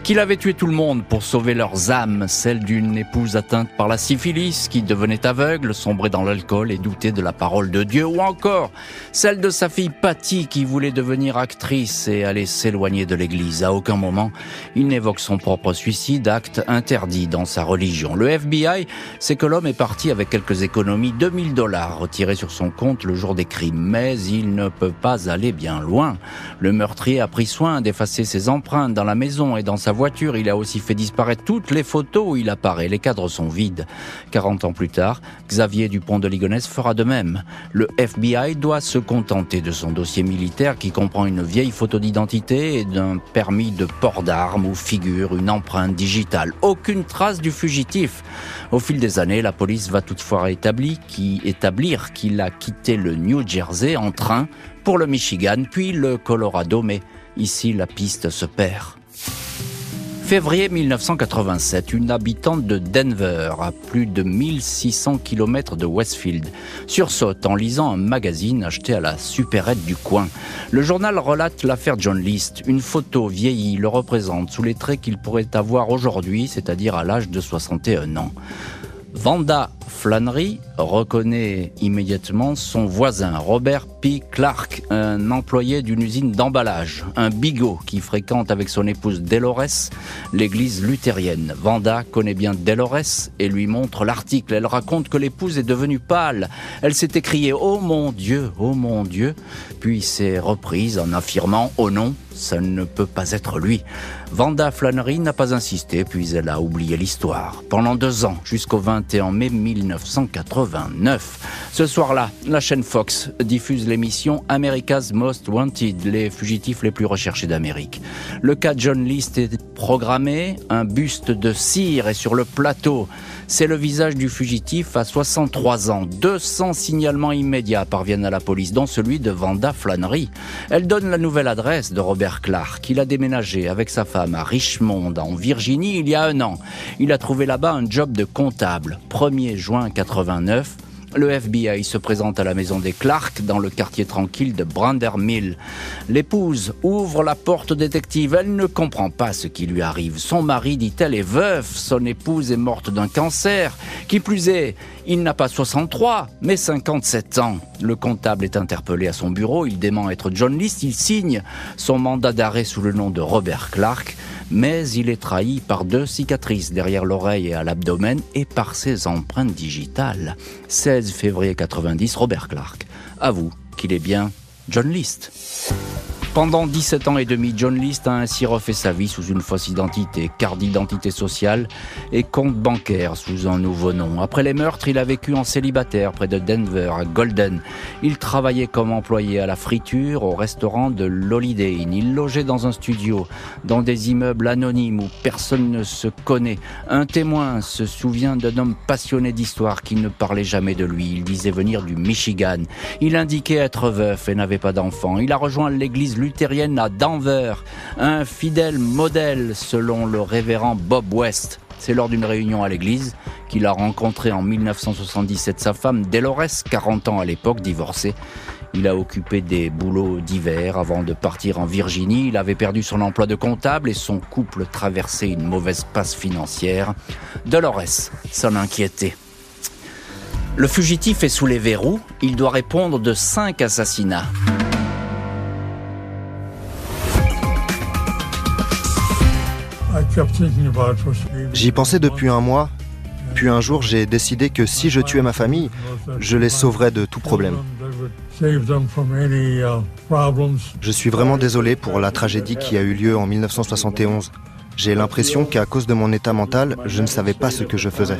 qu'il 0.05 0.19
avait 0.19 0.37
tué 0.37 0.53
tout 0.53 0.67
le 0.67 0.75
monde 0.75 1.03
pour 1.03 1.23
sauver 1.23 1.55
leurs 1.55 1.91
âmes, 1.91 2.27
celle 2.29 2.61
d'une 2.61 2.99
épouse 2.99 3.37
atteinte 3.37 3.71
par 3.79 3.89
la 3.89 3.97
syphilis 3.97 4.69
qui 4.69 4.83
devenait 4.83 5.27
aveugle, 5.27 5.75
sombrait 5.75 6.11
dans 6.11 6.23
l'alcool 6.23 6.71
et 6.71 6.77
doutait 6.77 7.11
de 7.11 7.23
la 7.23 7.33
parole 7.33 7.71
de 7.71 7.85
Dieu, 7.85 8.05
ou 8.05 8.21
encore 8.21 8.71
celle 9.12 9.41
de 9.41 9.49
sa 9.49 9.71
fille 9.71 9.89
Patty 9.89 10.47
qui 10.47 10.67
voulait 10.67 10.91
devenir 10.91 11.39
actrice 11.39 12.06
et 12.06 12.25
aller 12.25 12.45
s'éloigner 12.45 13.06
de 13.06 13.15
l'église. 13.15 13.65
À 13.65 13.73
aucun 13.73 13.97
moment, 13.97 14.31
il 14.77 14.89
n'évoque 14.89 15.21
son 15.21 15.39
propre 15.39 15.73
suicide, 15.73 16.29
acte 16.29 16.62
interdit 16.69 17.27
dans 17.27 17.47
sa 17.47 17.65
religion. 17.65 18.15
Le 18.15 18.29
FBI 18.29 18.87
sait 19.21 19.37
que 19.37 19.47
l'homme 19.47 19.67
est 19.67 19.73
parti 19.73 20.11
avec 20.11 20.29
quelques 20.29 20.62
économies, 20.62 21.12
2000 21.12 21.55
dollars 21.55 21.99
retirés 21.99 22.37
sur 22.37 22.50
son 22.50 22.71
compte 22.71 23.05
le 23.05 23.15
jour 23.15 23.35
des 23.35 23.47
crimes, 23.47 23.81
mais 23.81 24.21
il 24.21 24.55
ne 24.55 24.69
peut 24.69 24.93
pas 24.93 25.31
aller 25.31 25.53
bien 25.53 25.81
loin. 25.81 26.19
Le 26.59 26.73
meurtrier 26.73 27.21
a 27.21 27.27
pris 27.27 27.47
soin 27.47 27.81
d'effacer 27.81 28.25
ses 28.25 28.50
empreintes 28.50 28.93
dans 28.93 29.05
la 29.05 29.15
maison 29.15 29.57
et 29.57 29.62
dans 29.62 29.79
sa 29.79 29.94
voiture, 29.94 30.37
il 30.37 30.50
a 30.50 30.56
aussi 30.56 30.81
fait 30.81 30.94
disparaître 30.94 31.44
toutes 31.44 31.70
les 31.70 31.82
photos 31.82 32.25
où 32.26 32.37
il 32.37 32.50
apparaît. 32.50 32.88
Les 32.88 32.99
cadres 32.99 33.29
sont 33.29 33.49
vides. 33.49 33.87
40 34.31 34.64
ans 34.64 34.73
plus 34.73 34.88
tard, 34.91 35.23
Xavier 35.49 35.88
Dupont 35.88 36.19
de 36.19 36.29
Ligonnès 36.29 36.67
fera 36.67 36.93
de 36.93 37.05
même. 37.05 37.43
Le 37.73 37.88
FBI 37.96 38.56
doit 38.56 38.81
se 38.81 38.99
contenter 38.99 39.61
de 39.61 39.70
son 39.70 39.93
dossier 39.93 40.23
militaire 40.23 40.76
qui 40.76 40.91
comprend 40.91 41.25
une 41.26 41.43
vieille 41.43 41.70
photo 41.70 41.99
d'identité 41.99 42.81
et 42.81 42.85
d'un 42.85 43.19
permis 43.32 43.70
de 43.70 43.87
port 44.00 44.23
d'armes 44.23 44.67
où 44.67 44.75
figure 44.75 45.37
une 45.37 45.49
empreinte 45.49 45.94
digitale. 45.94 46.52
Aucune 46.61 47.05
trace 47.05 47.40
du 47.40 47.50
fugitif. 47.50 48.23
Au 48.73 48.81
fil 48.81 48.99
des 48.99 49.19
années, 49.19 49.43
la 49.43 49.52
police 49.52 49.90
va 49.90 50.02
toutefois 50.02 50.50
établir 50.50 50.99
qu'il 52.12 52.40
a 52.40 52.50
quitté 52.50 52.97
le 52.97 53.14
New 53.14 53.47
Jersey 53.47 53.97
en 53.97 54.11
train 54.11 54.49
pour 54.82 54.99
le 54.99 55.06
Michigan, 55.06 55.64
puis 55.70 55.93
le 55.93 56.19
Colorado, 56.19 56.82
mais 56.82 57.00
ici 57.37 57.73
la 57.73 57.87
piste 57.87 58.31
se 58.31 58.44
perd. 58.44 59.04
Février 60.35 60.69
1987, 60.69 61.93
une 61.93 62.11
habitante 62.11 62.67
de 62.67 62.79
Denver, 62.79 63.53
à 63.61 63.71
plus 63.71 64.05
de 64.05 64.25
1600 64.25 65.19
km 65.19 65.77
de 65.77 65.87
Westfield, 65.87 66.49
sursaute 66.89 67.47
en 67.47 67.55
lisant 67.55 67.93
un 67.93 67.97
magazine 67.97 68.65
acheté 68.65 68.95
à 68.95 69.01
la 69.01 69.17
supérette 69.17 69.85
du 69.85 69.95
coin. 69.95 70.27
Le 70.73 70.83
journal 70.83 71.21
relate 71.21 71.63
l'affaire 71.63 71.95
John 72.01 72.19
List. 72.19 72.65
Une 72.67 72.81
photo 72.81 73.29
vieillie 73.29 73.77
le 73.77 73.87
représente 73.87 74.51
sous 74.51 74.65
les 74.65 74.75
traits 74.75 75.03
qu'il 75.03 75.19
pourrait 75.19 75.47
avoir 75.53 75.91
aujourd'hui, 75.91 76.49
c'est-à-dire 76.49 76.97
à, 76.97 77.05
l'âge 77.05 77.29
de 77.29 77.41
61 77.41 78.17
ans. 78.17 78.33
Flannery 79.89 80.61
reconnaît 80.77 81.73
immédiatement 81.81 82.55
son 82.55 82.87
voisin, 82.87 83.39
Robert 83.39 83.87
P. 83.87 84.23
Clark, 84.31 84.83
un 84.91 85.31
employé 85.31 85.83
d'une 85.83 86.03
usine 86.03 86.33
d'emballage, 86.33 87.05
un 87.17 87.31
bigot 87.31 87.79
qui 87.87 88.01
fréquente 88.01 88.51
avec 88.51 88.69
son 88.69 88.87
épouse 88.87 89.23
Delores 89.23 89.91
l'église 90.33 90.83
luthérienne. 90.83 91.55
Vanda 91.57 92.05
connaît 92.11 92.35
bien 92.35 92.53
Delores 92.55 93.31
et 93.39 93.49
lui 93.49 93.67
montre 93.67 94.05
l'article. 94.05 94.55
Elle 94.55 94.67
raconte 94.67 95.09
que 95.09 95.19
l'épouse 95.19 95.59
est 95.59 95.63
devenue 95.63 95.99
pâle. 95.99 96.49
Elle 96.83 96.95
s'est 96.95 97.09
écriée 97.15 97.53
«Oh 97.55 97.79
mon 97.81 98.13
Dieu, 98.13 98.51
oh 98.59 98.75
mon 98.75 99.05
Dieu!» 99.05 99.35
puis 99.81 100.03
s'est 100.03 100.39
reprise 100.39 100.99
en 100.99 101.13
affirmant 101.13 101.73
«Oh 101.79 101.91
non, 101.91 102.15
ça 102.35 102.61
ne 102.61 102.85
peut 102.85 103.07
pas 103.07 103.31
être 103.33 103.59
lui!» 103.59 103.83
Vanda 104.33 104.73
Flannery 104.73 105.21
n'a 105.21 105.33
pas 105.33 105.55
insisté, 105.55 106.05
puis 106.05 106.35
elle 106.35 106.49
a 106.49 106.61
oublié 106.61 106.97
l'histoire. 106.97 107.63
Pendant 107.71 107.95
deux 107.95 108.25
ans, 108.25 108.37
jusqu'au 108.45 108.79
21 108.79 109.31
mai 109.31 109.49
1989. 109.75 111.71
Ce 111.73 111.87
soir-là, 111.87 112.31
la 112.47 112.61
chaîne 112.61 112.82
Fox 112.82 113.31
diffuse 113.41 113.87
l'émission 113.88 114.44
America's 114.49 115.12
Most 115.12 115.49
Wanted, 115.49 116.05
les 116.05 116.31
fugitifs 116.31 116.82
les 116.82 116.91
plus 116.91 117.06
recherchés 117.06 117.47
d'Amérique. 117.47 118.00
Le 118.43 118.55
cas 118.55 118.75
John 118.76 119.05
List 119.05 119.38
est 119.38 119.61
programmé, 119.75 120.56
un 120.71 120.85
buste 120.85 121.31
de 121.31 121.53
cire 121.53 122.09
est 122.09 122.15
sur 122.15 122.35
le 122.35 122.44
plateau. 122.44 123.09
C'est 123.47 123.67
le 123.67 123.76
visage 123.76 124.15
du 124.15 124.29
fugitif 124.29 124.97
à 124.97 125.05
63 125.05 125.91
ans. 125.91 126.06
200 126.06 126.73
signalements 126.73 127.32
immédiats 127.32 127.85
parviennent 127.85 128.25
à 128.25 128.31
la 128.31 128.41
police, 128.41 128.73
dont 128.73 128.87
celui 128.87 129.21
de 129.21 129.31
Vanda 129.31 129.73
Flannery. 129.73 130.31
Elle 130.71 130.87
donne 130.87 131.11
la 131.11 131.19
nouvelle 131.19 131.49
adresse 131.49 131.93
de 131.93 132.00
Robert 132.00 132.41
Clark. 132.41 132.88
Il 132.88 133.00
a 133.00 133.05
déménagé 133.05 133.69
avec 133.69 133.91
sa 133.91 134.05
femme 134.05 134.35
à 134.35 134.44
Richmond, 134.44 135.15
en 135.19 135.35
Virginie, 135.35 135.99
il 135.99 136.09
y 136.09 136.15
a 136.15 136.25
un 136.25 136.41
an. 136.41 136.59
Il 136.99 137.12
a 137.12 137.19
trouvé 137.19 137.44
là-bas 137.44 137.73
un 137.73 137.88
job 137.88 138.12
de 138.12 138.25
comptable. 138.25 138.99
1er 139.11 139.56
juin 139.64 139.90
89, 139.90 140.76
le 141.16 141.31
FBI 141.31 141.84
se 141.84 141.99
présente 141.99 142.40
à 142.40 142.44
la 142.44 142.55
maison 142.55 142.78
des 142.78 142.93
Clark 142.93 143.43
dans 143.43 143.58
le 143.58 143.70
quartier 143.70 144.05
tranquille 144.05 144.55
de 144.55 144.64
Brandermill. 144.64 145.56
L'épouse 146.08 146.75
ouvre 146.82 147.22
la 147.22 147.34
porte 147.34 147.72
détective. 147.72 148.37
Elle 148.38 148.55
ne 148.55 148.66
comprend 148.66 149.11
pas 149.11 149.32
ce 149.32 149.46
qui 149.46 149.66
lui 149.66 149.82
arrive. 149.82 150.19
Son 150.19 150.42
mari, 150.42 150.76
dit-elle, 150.76 151.14
est 151.14 151.23
veuf. 151.23 151.75
Son 151.76 152.04
épouse 152.04 152.52
est 152.52 152.56
morte 152.56 152.90
d'un 152.90 153.09
cancer. 153.09 153.76
Qui 154.09 154.21
plus 154.21 154.49
est, 154.49 154.75
il 155.06 155.23
n'a 155.23 155.35
pas 155.35 155.49
63, 155.49 156.28
mais 156.42 156.56
57 156.56 157.38
ans. 157.38 157.59
Le 157.80 157.97
comptable 157.97 158.44
est 158.44 158.56
interpellé 158.56 159.09
à 159.09 159.12
son 159.12 159.30
bureau. 159.30 159.66
Il 159.66 159.78
dément 159.78 160.11
être 160.11 160.30
John 160.33 160.59
List. 160.59 160.83
Il 160.83 160.94
signe 160.94 161.42
son 161.76 161.99
mandat 161.99 162.33
d'arrêt 162.33 162.64
sous 162.64 162.83
le 162.83 162.92
nom 162.92 163.11
de 163.11 163.21
Robert 163.21 163.71
Clark 163.71 164.16
mais 164.50 164.88
il 164.90 165.09
est 165.09 165.21
trahi 165.21 165.61
par 165.61 165.85
deux 165.85 166.06
cicatrices 166.06 166.73
derrière 166.73 167.04
l'oreille 167.04 167.49
et 167.49 167.54
à 167.54 167.64
l'abdomen 167.64 168.21
et 168.35 168.44
par 168.44 168.75
ses 168.75 169.06
empreintes 169.06 169.54
digitales. 169.54 170.37
16 171.04 171.12
février 171.12 171.54
90, 171.54 172.16
Robert 172.16 172.49
Clark 172.49 172.87
avoue 173.20 173.52
qu'il 173.76 173.92
est 173.92 173.99
bien 173.99 174.32
John 174.70 174.90
List. 174.90 175.32
Pendant 176.35 176.67
17 176.67 177.07
ans 177.07 177.17
et 177.17 177.26
demi, 177.26 177.55
John 177.57 177.76
List 177.76 178.09
a 178.09 178.14
ainsi 178.14 178.45
refait 178.45 178.73
sa 178.73 178.91
vie 178.91 179.07
sous 179.07 179.23
une 179.23 179.41
fausse 179.41 179.69
identité, 179.69 180.33
carte 180.37 180.59
d'identité 180.59 181.12
sociale 181.12 181.69
et 182.11 182.25
compte 182.25 182.57
bancaire 182.57 183.17
sous 183.17 183.47
un 183.47 183.61
nouveau 183.61 183.93
nom. 183.93 184.21
Après 184.21 184.43
les 184.43 184.53
meurtres, 184.53 184.88
il 184.88 184.99
a 184.99 185.05
vécu 185.05 185.35
en 185.35 185.45
célibataire 185.45 186.11
près 186.11 186.26
de 186.26 186.41
Denver, 186.41 186.91
à 186.99 187.05
Golden. 187.05 187.61
Il 188.03 188.19
travaillait 188.19 188.67
comme 188.67 188.91
employé 188.91 189.38
à 189.38 189.47
la 189.47 189.55
friture 189.55 190.25
au 190.25 190.35
restaurant 190.35 190.91
de 190.91 191.05
l'Holiday. 191.05 191.73
Il 191.73 192.17
logeait 192.17 192.43
dans 192.43 192.67
un 192.67 192.73
studio, 192.73 193.29
dans 193.64 193.83
des 193.83 194.11
immeubles 194.11 194.49
anonymes 194.49 194.99
où 194.99 195.09
personne 195.23 195.71
ne 195.71 195.85
se 195.85 196.09
connaît. 196.25 196.59
Un 196.88 197.07
témoin 197.07 197.61
se 197.61 197.87
souvient 197.87 198.35
d'un 198.35 198.59
homme 198.59 198.75
passionné 198.88 199.31
d'histoire 199.31 199.83
qui 199.83 199.95
ne 199.95 200.09
parlait 200.09 200.43
jamais 200.43 200.75
de 200.75 200.85
lui. 200.85 201.12
Il 201.12 201.23
disait 201.23 201.53
venir 201.53 201.85
du 201.85 201.95
Michigan. 201.95 202.64
Il 203.00 203.14
indiquait 203.14 203.55
être 203.55 203.91
veuf 203.91 204.29
et 204.29 204.35
n'avait 204.35 204.59
pas 204.59 204.73
d'enfant. 204.73 205.19
Il 205.19 205.31
a 205.31 205.37
rejoint 205.37 205.71
l'église 205.71 206.24
luthérienne 206.25 206.78
à 206.78 206.88
Denver, 206.88 207.54
un 207.99 208.25
fidèle 208.25 208.78
modèle 208.78 209.54
selon 209.54 210.07
le 210.07 210.23
révérend 210.23 210.75
Bob 210.75 211.12
West. 211.12 211.61
C'est 211.78 211.93
lors 211.93 212.09
d'une 212.09 212.25
réunion 212.25 212.62
à 212.62 212.69
l'église 212.71 213.14
qu'il 213.50 213.66
a 213.66 213.73
rencontré 213.73 214.33
en 214.33 214.40
1977 214.40 215.61
sa 215.61 215.75
femme 215.75 216.07
Delores, 216.07 216.64
40 216.71 217.09
ans 217.09 217.21
à 217.21 217.26
l'époque, 217.26 217.61
divorcée. 217.61 218.14
Il 218.73 218.88
a 218.88 218.97
occupé 218.97 219.43
des 219.43 219.69
boulots 219.69 220.21
divers 220.21 220.78
avant 220.78 221.02
de 221.02 221.12
partir 221.12 221.61
en 221.61 221.66
Virginie. 221.66 222.28
Il 222.28 222.38
avait 222.38 222.54
perdu 222.54 222.83
son 222.83 223.02
emploi 223.02 223.26
de 223.26 223.35
comptable 223.35 223.90
et 223.90 223.95
son 223.95 224.19
couple 224.19 224.64
traversait 224.64 225.28
une 225.28 225.47
mauvaise 225.47 225.85
passe 225.93 226.14
financière. 226.14 226.95
Dolores 227.45 228.11
s'en 228.33 228.57
inquiétait. 228.57 229.14
Le 230.57 230.69
fugitif 230.69 231.23
est 231.23 231.28
sous 231.28 231.47
les 231.47 231.59
verrous. 231.59 232.00
Il 232.23 232.35
doit 232.35 232.50
répondre 232.50 232.99
de 232.99 233.12
cinq 233.12 233.61
assassinats. 233.61 234.25
J'y 241.52 241.73
pensais 241.73 241.99
depuis 241.99 242.28
un 242.28 242.40
mois, 242.40 242.71
puis 243.35 243.49
un 243.49 243.61
jour 243.61 243.83
j'ai 243.83 244.06
décidé 244.06 244.50
que 244.50 244.66
si 244.66 244.90
je 244.90 245.00
tuais 245.00 245.23
ma 245.23 245.33
famille, 245.33 245.71
je 246.18 246.37
les 246.37 246.49
sauverais 246.49 246.90
de 246.90 247.04
tout 247.04 247.21
problème. 247.21 247.56
Je 250.80 250.90
suis 250.90 251.11
vraiment 251.11 251.37
désolé 251.37 251.76
pour 251.76 251.99
la 251.99 252.11
tragédie 252.11 252.56
qui 252.56 252.76
a 252.76 252.83
eu 252.83 252.94
lieu 252.94 253.16
en 253.16 253.26
1971. 253.26 254.30
J'ai 254.76 254.94
l'impression 254.94 255.44
qu'à 255.44 255.66
cause 255.66 255.87
de 255.87 255.94
mon 255.94 256.12
état 256.12 256.33
mental, 256.33 256.76
je 256.85 257.02
ne 257.02 257.06
savais 257.06 257.35
pas 257.35 257.50
ce 257.50 257.64
que 257.64 257.76
je 257.76 257.90
faisais. 257.90 258.18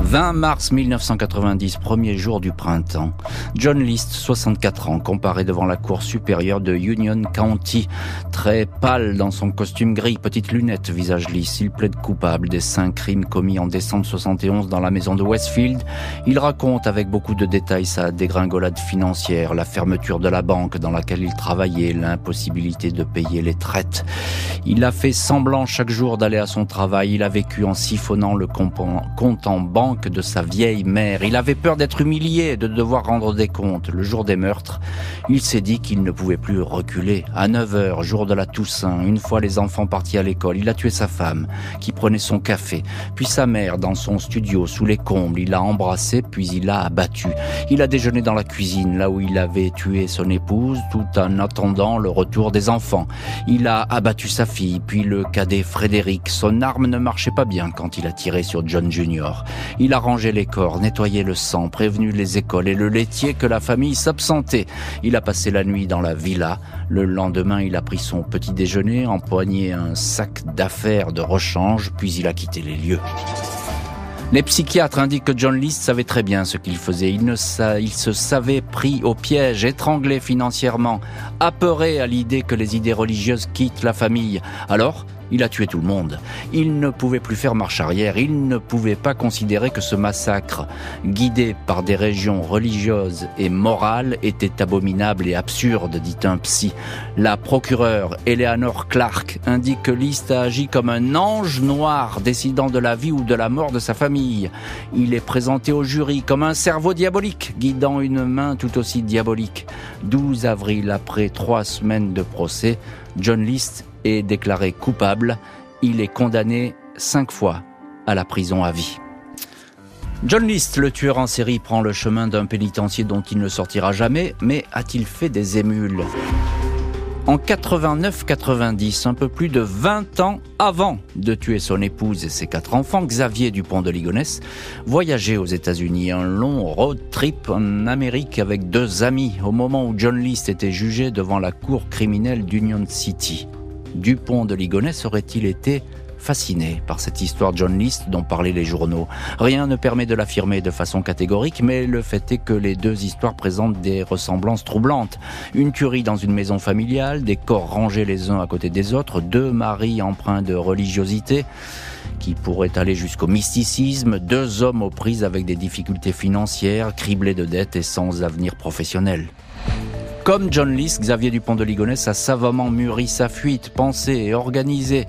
20 0.00 0.32
mars 0.32 0.72
1990, 0.72 1.76
premier 1.78 2.16
jour 2.16 2.40
du 2.40 2.52
printemps. 2.52 3.12
John 3.56 3.80
List, 3.80 4.12
64 4.12 4.88
ans, 4.88 5.00
comparé 5.00 5.44
devant 5.44 5.66
la 5.66 5.76
cour 5.76 6.02
supérieure 6.02 6.60
de 6.60 6.72
Union 6.72 7.22
County. 7.22 7.88
Très 8.32 8.64
pâle 8.64 9.16
dans 9.16 9.30
son 9.30 9.50
costume 9.50 9.94
gris, 9.94 10.16
petite 10.16 10.52
lunette, 10.52 10.88
visage 10.88 11.28
lisse. 11.28 11.60
Il 11.60 11.70
plaide 11.70 11.96
coupable 11.96 12.48
des 12.48 12.60
cinq 12.60 12.94
crimes 12.94 13.24
commis 13.24 13.58
en 13.58 13.66
décembre 13.66 14.06
71 14.06 14.68
dans 14.68 14.80
la 14.80 14.90
maison 14.90 15.14
de 15.14 15.22
Westfield. 15.22 15.82
Il 16.26 16.38
raconte 16.38 16.86
avec 16.86 17.10
beaucoup 17.10 17.34
de 17.34 17.44
détails 17.44 17.86
sa 17.86 18.10
dégringolade 18.10 18.78
financière, 18.78 19.52
la 19.52 19.64
fermeture 19.64 20.20
de 20.20 20.28
la 20.28 20.42
banque 20.42 20.78
dans 20.78 20.92
laquelle 20.92 21.22
il 21.22 21.34
travaillait, 21.34 21.92
l'impossibilité 21.92 22.92
de 22.92 23.02
payer 23.04 23.42
les 23.42 23.54
traites. 23.54 24.06
Il 24.64 24.84
a 24.84 24.92
fait 24.92 25.12
semblant 25.12 25.66
chaque 25.66 25.90
jour 25.90 26.18
d'aller 26.18 26.38
à 26.38 26.46
son 26.46 26.66
travail. 26.66 27.14
Il 27.14 27.22
a 27.22 27.28
vécu 27.28 27.64
en 27.64 27.74
siphonnant 27.74 28.34
le 28.34 28.46
compte 28.46 29.46
en 29.46 29.60
banque 29.60 29.87
de 29.94 30.20
sa 30.20 30.42
vieille 30.42 30.84
mère. 30.84 31.24
Il 31.24 31.34
avait 31.36 31.54
peur 31.54 31.76
d'être 31.76 32.00
humilié, 32.00 32.56
de 32.56 32.66
devoir 32.66 33.04
rendre 33.04 33.32
des 33.32 33.48
comptes. 33.48 33.88
Le 33.88 34.02
jour 34.02 34.24
des 34.24 34.36
meurtres, 34.36 34.80
il 35.28 35.40
s'est 35.40 35.62
dit 35.62 35.80
qu'il 35.80 36.02
ne 36.02 36.10
pouvait 36.10 36.36
plus 36.36 36.60
reculer. 36.60 37.24
À 37.34 37.48
9 37.48 37.74
heures, 37.74 38.02
jour 38.02 38.26
de 38.26 38.34
la 38.34 38.44
Toussaint, 38.44 39.00
une 39.00 39.18
fois 39.18 39.40
les 39.40 39.58
enfants 39.58 39.86
partis 39.86 40.18
à 40.18 40.22
l'école, 40.22 40.58
il 40.58 40.68
a 40.68 40.74
tué 40.74 40.90
sa 40.90 41.08
femme, 41.08 41.46
qui 41.80 41.92
prenait 41.92 42.18
son 42.18 42.38
café, 42.38 42.82
puis 43.14 43.24
sa 43.24 43.46
mère 43.46 43.78
dans 43.78 43.94
son 43.94 44.18
studio, 44.18 44.66
sous 44.66 44.84
les 44.84 44.98
combles. 44.98 45.40
Il 45.40 45.50
l'a 45.50 45.62
embrassée, 45.62 46.22
puis 46.22 46.46
il 46.48 46.66
l'a 46.66 46.82
abattue. 46.82 47.28
Il 47.70 47.80
a 47.80 47.86
déjeuné 47.86 48.20
dans 48.20 48.34
la 48.34 48.44
cuisine, 48.44 48.98
là 48.98 49.08
où 49.08 49.20
il 49.20 49.38
avait 49.38 49.70
tué 49.70 50.06
son 50.06 50.28
épouse, 50.28 50.78
tout 50.92 51.06
en 51.16 51.38
attendant 51.38 51.98
le 51.98 52.10
retour 52.10 52.52
des 52.52 52.68
enfants. 52.68 53.06
Il 53.46 53.66
a 53.66 53.82
abattu 53.88 54.28
sa 54.28 54.44
fille, 54.44 54.80
puis 54.86 55.02
le 55.02 55.24
cadet 55.24 55.62
Frédéric. 55.62 56.28
Son 56.28 56.60
arme 56.60 56.86
ne 56.86 56.98
marchait 56.98 57.30
pas 57.30 57.44
bien 57.44 57.70
quand 57.70 57.96
il 57.96 58.06
a 58.06 58.12
tiré 58.12 58.42
sur 58.42 58.66
John 58.66 58.90
Junior. 58.90 59.44
Il 59.80 59.94
a 59.94 59.98
rangé 59.98 60.32
les 60.32 60.46
corps, 60.46 60.80
nettoyé 60.80 61.22
le 61.22 61.34
sang, 61.34 61.68
prévenu 61.68 62.10
les 62.10 62.36
écoles 62.36 62.68
et 62.68 62.74
le 62.74 62.88
laitier 62.88 63.34
que 63.34 63.46
la 63.46 63.60
famille 63.60 63.94
s'absentait. 63.94 64.66
Il 65.02 65.14
a 65.14 65.20
passé 65.20 65.50
la 65.50 65.62
nuit 65.62 65.86
dans 65.86 66.00
la 66.00 66.14
villa. 66.14 66.58
Le 66.88 67.04
lendemain, 67.04 67.60
il 67.60 67.76
a 67.76 67.82
pris 67.82 67.98
son 67.98 68.22
petit 68.22 68.52
déjeuner, 68.52 69.06
empoigné 69.06 69.72
un 69.72 69.94
sac 69.94 70.42
d'affaires 70.54 71.12
de 71.12 71.20
rechange, 71.20 71.92
puis 71.96 72.12
il 72.14 72.26
a 72.26 72.32
quitté 72.32 72.60
les 72.60 72.76
lieux. 72.76 73.00
Les 74.30 74.42
psychiatres 74.42 74.98
indiquent 74.98 75.24
que 75.24 75.38
John 75.38 75.58
List 75.58 75.80
savait 75.80 76.04
très 76.04 76.22
bien 76.22 76.44
ce 76.44 76.58
qu'il 76.58 76.76
faisait. 76.76 77.10
Il, 77.10 77.38
se 77.38 78.12
savait 78.12 78.60
pris 78.60 79.00
au 79.02 79.14
piège, 79.14 79.64
étranglé 79.64 80.20
financièrement, 80.20 81.00
apeuré 81.40 81.98
à 81.98 82.06
l'idée 82.06 82.42
que 82.42 82.54
les 82.54 82.76
idées 82.76 82.92
religieuses 82.92 83.48
quittent 83.54 83.82
la 83.82 83.94
famille. 83.94 84.42
Alors, 84.68 85.06
il 85.30 85.42
a 85.42 85.48
tué 85.48 85.66
tout 85.66 85.80
le 85.80 85.86
monde. 85.86 86.18
Il 86.52 86.78
ne 86.78 86.90
pouvait 86.90 87.20
plus 87.20 87.36
faire 87.36 87.54
marche 87.54 87.80
arrière. 87.80 88.16
Il 88.18 88.48
ne 88.48 88.58
pouvait 88.58 88.96
pas 88.96 89.14
considérer 89.14 89.70
que 89.70 89.80
ce 89.80 89.96
massacre, 89.96 90.66
guidé 91.04 91.54
par 91.66 91.82
des 91.82 91.96
régions 91.96 92.42
religieuses 92.42 93.28
et 93.38 93.48
morales, 93.48 94.16
était 94.22 94.62
abominable 94.62 95.28
et 95.28 95.34
absurde, 95.34 95.96
dit 95.96 96.16
un 96.24 96.38
psy. 96.38 96.72
La 97.16 97.36
procureure 97.36 98.16
Eleanor 98.26 98.88
Clark 98.88 99.38
indique 99.46 99.82
que 99.82 99.90
List 99.90 100.30
a 100.30 100.42
agi 100.42 100.68
comme 100.68 100.88
un 100.88 101.14
ange 101.14 101.60
noir 101.60 102.20
décidant 102.20 102.68
de 102.68 102.78
la 102.78 102.96
vie 102.96 103.12
ou 103.12 103.22
de 103.22 103.34
la 103.34 103.48
mort 103.48 103.72
de 103.72 103.78
sa 103.78 103.94
famille. 103.94 104.50
Il 104.94 105.14
est 105.14 105.24
présenté 105.24 105.72
au 105.72 105.84
jury 105.84 106.22
comme 106.22 106.42
un 106.42 106.54
cerveau 106.54 106.94
diabolique 106.94 107.54
guidant 107.58 108.00
une 108.00 108.24
main 108.24 108.56
tout 108.56 108.78
aussi 108.78 109.02
diabolique. 109.02 109.66
12 110.04 110.46
avril, 110.46 110.90
après 110.90 111.28
trois 111.28 111.64
semaines 111.64 112.12
de 112.12 112.22
procès, 112.22 112.78
John 113.18 113.44
List 113.44 113.84
est 114.04 114.22
déclaré 114.22 114.72
coupable. 114.72 115.38
Il 115.82 116.00
est 116.00 116.08
condamné 116.08 116.74
cinq 116.96 117.32
fois 117.32 117.62
à 118.06 118.14
la 118.14 118.24
prison 118.24 118.64
à 118.64 118.72
vie. 118.72 118.98
John 120.24 120.46
List, 120.46 120.78
le 120.78 120.90
tueur 120.90 121.18
en 121.18 121.26
série, 121.26 121.58
prend 121.58 121.80
le 121.80 121.92
chemin 121.92 122.26
d'un 122.26 122.46
pénitencier 122.46 123.04
dont 123.04 123.20
il 123.20 123.38
ne 123.38 123.48
sortira 123.48 123.92
jamais, 123.92 124.34
mais 124.42 124.64
a-t-il 124.72 125.06
fait 125.06 125.28
des 125.28 125.58
émules? 125.58 126.02
En 127.28 127.36
89-90, 127.36 129.06
un 129.06 129.12
peu 129.12 129.28
plus 129.28 129.50
de 129.50 129.60
20 129.60 130.20
ans 130.20 130.40
avant 130.58 130.96
de 131.14 131.34
tuer 131.34 131.58
son 131.58 131.82
épouse 131.82 132.24
et 132.24 132.30
ses 132.30 132.46
quatre 132.46 132.72
enfants, 132.72 133.04
Xavier 133.04 133.50
Dupont 133.50 133.82
de 133.82 133.90
Ligonnès 133.90 134.40
voyageait 134.86 135.36
aux 135.36 135.44
États-Unis, 135.44 136.10
un 136.10 136.24
long 136.24 136.64
road 136.64 136.98
trip 137.10 137.50
en 137.50 137.86
Amérique 137.86 138.38
avec 138.38 138.70
deux 138.70 139.02
amis, 139.02 139.34
au 139.44 139.52
moment 139.52 139.86
où 139.86 139.92
John 139.94 140.18
List 140.18 140.48
était 140.48 140.72
jugé 140.72 141.10
devant 141.10 141.38
la 141.38 141.52
cour 141.52 141.90
criminelle 141.90 142.46
d'Union 142.46 142.86
City. 142.88 143.46
Dupont 143.94 144.46
de 144.46 144.54
Ligonnès 144.54 145.04
aurait-il 145.04 145.44
été 145.44 145.82
fasciné 146.18 146.82
par 146.86 147.00
cette 147.00 147.20
histoire 147.20 147.54
John 147.54 147.78
List 147.78 148.08
dont 148.08 148.22
parlaient 148.22 148.52
les 148.52 148.64
journaux. 148.64 149.08
Rien 149.38 149.66
ne 149.66 149.76
permet 149.76 150.06
de 150.06 150.14
l'affirmer 150.14 150.60
de 150.60 150.70
façon 150.70 151.02
catégorique, 151.02 151.62
mais 151.62 151.86
le 151.86 152.02
fait 152.02 152.32
est 152.32 152.38
que 152.38 152.52
les 152.52 152.76
deux 152.76 153.04
histoires 153.04 153.34
présentent 153.34 153.80
des 153.80 154.02
ressemblances 154.02 154.64
troublantes. 154.64 155.18
Une 155.54 155.72
tuerie 155.72 156.02
dans 156.02 156.16
une 156.16 156.32
maison 156.32 156.58
familiale, 156.58 157.22
des 157.22 157.36
corps 157.36 157.70
rangés 157.70 158.04
les 158.04 158.30
uns 158.30 158.40
à 158.40 158.46
côté 158.46 158.70
des 158.70 158.94
autres, 158.94 159.20
deux 159.20 159.52
maris 159.52 160.02
empreints 160.02 160.42
de 160.42 160.54
religiosité 160.54 161.44
qui 162.18 162.34
pourraient 162.34 162.76
aller 162.76 162.94
jusqu'au 162.94 163.26
mysticisme, 163.26 164.18
deux 164.18 164.62
hommes 164.62 164.82
aux 164.82 164.90
prises 164.90 165.24
avec 165.24 165.44
des 165.44 165.56
difficultés 165.56 166.12
financières, 166.12 166.94
criblés 166.94 167.34
de 167.34 167.44
dettes 167.44 167.76
et 167.76 167.82
sans 167.82 168.22
avenir 168.22 168.56
professionnel. 168.56 169.28
Comme 170.28 170.52
John 170.52 170.76
Lys, 170.76 171.00
Xavier 171.00 171.30
Dupont 171.30 171.54
de 171.54 171.64
Ligonnès 171.64 172.06
a 172.06 172.12
savamment 172.12 172.68
mûri 172.68 173.08
sa 173.08 173.30
fuite, 173.30 173.70
pensée 173.70 174.12
et 174.12 174.34
organisée 174.34 175.06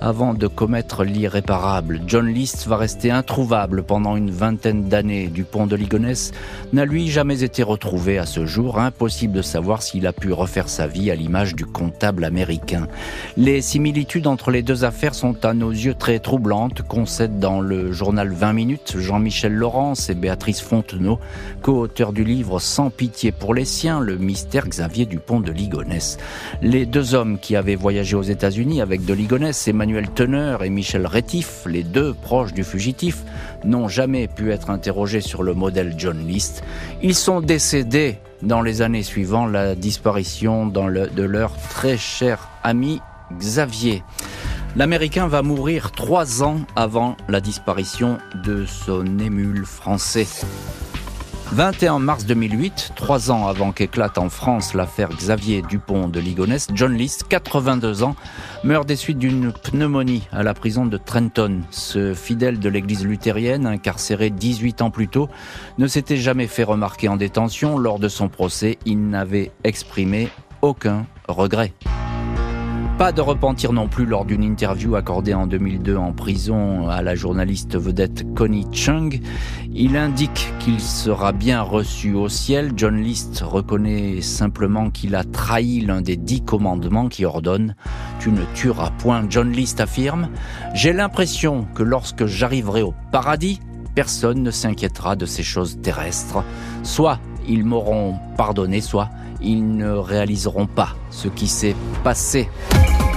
avant 0.00 0.32
de 0.32 0.46
commettre 0.46 1.02
l'irréparable. 1.02 2.00
John 2.06 2.28
List 2.28 2.68
va 2.68 2.76
rester 2.76 3.10
introuvable 3.10 3.82
pendant 3.82 4.16
une 4.16 4.30
vingtaine 4.30 4.84
d'années. 4.88 5.26
Dupont 5.26 5.66
de 5.66 5.74
Ligonnès 5.74 6.30
n'a 6.72 6.84
lui 6.84 7.08
jamais 7.08 7.42
été 7.42 7.64
retrouvé 7.64 8.16
à 8.16 8.26
ce 8.26 8.46
jour. 8.46 8.78
Impossible 8.78 9.34
de 9.34 9.42
savoir 9.42 9.82
s'il 9.82 10.06
a 10.06 10.12
pu 10.12 10.32
refaire 10.32 10.68
sa 10.68 10.86
vie 10.86 11.10
à 11.10 11.16
l'image 11.16 11.56
du 11.56 11.66
comptable 11.66 12.24
américain. 12.24 12.86
Les 13.36 13.62
similitudes 13.62 14.28
entre 14.28 14.52
les 14.52 14.62
deux 14.62 14.84
affaires 14.84 15.16
sont 15.16 15.44
à 15.44 15.52
nos 15.52 15.72
yeux 15.72 15.94
très 15.94 16.20
troublantes, 16.20 16.82
concèdent 16.82 17.40
dans 17.40 17.60
le 17.60 17.90
journal 17.90 18.32
20 18.32 18.52
minutes 18.52 18.94
Jean-Michel 18.98 19.52
Laurence 19.52 20.10
et 20.10 20.14
Béatrice 20.14 20.60
Fontenot, 20.60 21.18
co-auteurs 21.60 22.12
du 22.12 22.22
livre 22.22 22.60
Sans 22.60 22.90
pitié 22.90 23.32
pour 23.32 23.52
les 23.52 23.64
siens, 23.64 23.98
le 23.98 24.16
mystère 24.16 24.59
Xavier 24.68 25.06
Dupont 25.06 25.40
de 25.40 25.52
Ligonnès. 25.52 26.18
Les 26.62 26.86
deux 26.86 27.14
hommes 27.14 27.38
qui 27.38 27.56
avaient 27.56 27.76
voyagé 27.76 28.16
aux 28.16 28.22
États-Unis 28.22 28.80
avec 28.80 29.04
de 29.04 29.14
Ligonnès, 29.14 29.68
Emmanuel 29.68 30.08
Teneur 30.10 30.62
et 30.62 30.70
Michel 30.70 31.06
Rétif, 31.06 31.62
les 31.66 31.82
deux 31.82 32.14
proches 32.14 32.52
du 32.52 32.64
fugitif, 32.64 33.22
n'ont 33.64 33.88
jamais 33.88 34.28
pu 34.28 34.52
être 34.52 34.70
interrogés 34.70 35.20
sur 35.20 35.42
le 35.42 35.54
modèle 35.54 35.94
John 35.96 36.26
List. 36.26 36.62
Ils 37.02 37.14
sont 37.14 37.40
décédés 37.40 38.18
dans 38.42 38.62
les 38.62 38.82
années 38.82 39.02
suivant 39.02 39.46
la 39.46 39.74
disparition 39.74 40.66
de 40.66 41.22
leur 41.22 41.56
très 41.68 41.96
cher 41.96 42.48
ami 42.62 43.00
Xavier. 43.38 44.02
L'Américain 44.76 45.26
va 45.26 45.42
mourir 45.42 45.90
trois 45.90 46.42
ans 46.42 46.60
avant 46.76 47.16
la 47.28 47.40
disparition 47.40 48.18
de 48.44 48.64
son 48.66 49.18
émule 49.18 49.64
français. 49.64 50.28
21 51.52 51.98
mars 51.98 52.26
2008, 52.26 52.92
trois 52.94 53.32
ans 53.32 53.48
avant 53.48 53.72
qu'éclate 53.72 54.18
en 54.18 54.28
France 54.28 54.72
l'affaire 54.72 55.08
Xavier 55.08 55.62
Dupont 55.62 56.06
de 56.06 56.20
Ligonnès, 56.20 56.68
John 56.74 56.94
List, 56.94 57.24
82 57.28 58.04
ans, 58.04 58.14
meurt 58.62 58.86
des 58.86 58.94
suites 58.94 59.18
d'une 59.18 59.52
pneumonie 59.52 60.28
à 60.30 60.44
la 60.44 60.54
prison 60.54 60.86
de 60.86 60.96
Trenton. 60.96 61.62
Ce 61.70 62.14
fidèle 62.14 62.60
de 62.60 62.68
l'église 62.68 63.04
luthérienne, 63.04 63.66
incarcéré 63.66 64.30
18 64.30 64.80
ans 64.82 64.90
plus 64.90 65.08
tôt, 65.08 65.28
ne 65.78 65.88
s'était 65.88 66.16
jamais 66.16 66.46
fait 66.46 66.62
remarquer 66.62 67.08
en 67.08 67.16
détention. 67.16 67.78
Lors 67.78 67.98
de 67.98 68.08
son 68.08 68.28
procès, 68.28 68.78
il 68.86 69.08
n'avait 69.08 69.50
exprimé 69.64 70.28
aucun 70.62 71.06
regret. 71.26 71.72
Pas 73.00 73.12
de 73.12 73.22
repentir 73.22 73.72
non 73.72 73.88
plus 73.88 74.04
lors 74.04 74.26
d'une 74.26 74.44
interview 74.44 74.94
accordée 74.94 75.32
en 75.32 75.46
2002 75.46 75.96
en 75.96 76.12
prison 76.12 76.86
à 76.86 77.00
la 77.00 77.14
journaliste 77.14 77.78
vedette 77.78 78.26
Connie 78.34 78.66
Chung. 78.72 79.22
Il 79.72 79.96
indique 79.96 80.52
qu'il 80.58 80.80
sera 80.80 81.32
bien 81.32 81.62
reçu 81.62 82.12
au 82.12 82.28
ciel. 82.28 82.72
John 82.76 83.00
List 83.00 83.42
reconnaît 83.42 84.20
simplement 84.20 84.90
qu'il 84.90 85.14
a 85.14 85.24
trahi 85.24 85.80
l'un 85.80 86.02
des 86.02 86.18
dix 86.18 86.42
commandements 86.42 87.08
qui 87.08 87.24
ordonnent 87.24 87.74
Tu 88.18 88.32
ne 88.32 88.44
tueras 88.54 88.90
point. 88.90 89.24
John 89.30 89.50
List 89.50 89.80
affirme 89.80 90.28
J'ai 90.74 90.92
l'impression 90.92 91.66
que 91.74 91.82
lorsque 91.82 92.26
j'arriverai 92.26 92.82
au 92.82 92.92
paradis, 93.12 93.60
personne 93.94 94.42
ne 94.42 94.50
s'inquiétera 94.50 95.16
de 95.16 95.24
ces 95.24 95.42
choses 95.42 95.80
terrestres. 95.80 96.44
Soit 96.82 97.18
ils 97.48 97.64
m'auront 97.64 98.16
pardonné, 98.36 98.82
soit 98.82 99.08
ils 99.40 99.74
ne 99.74 99.92
réaliseront 99.92 100.66
pas 100.66 100.90
ce 101.10 101.28
qui 101.28 101.48
s'est 101.48 101.76
passé. 102.04 102.50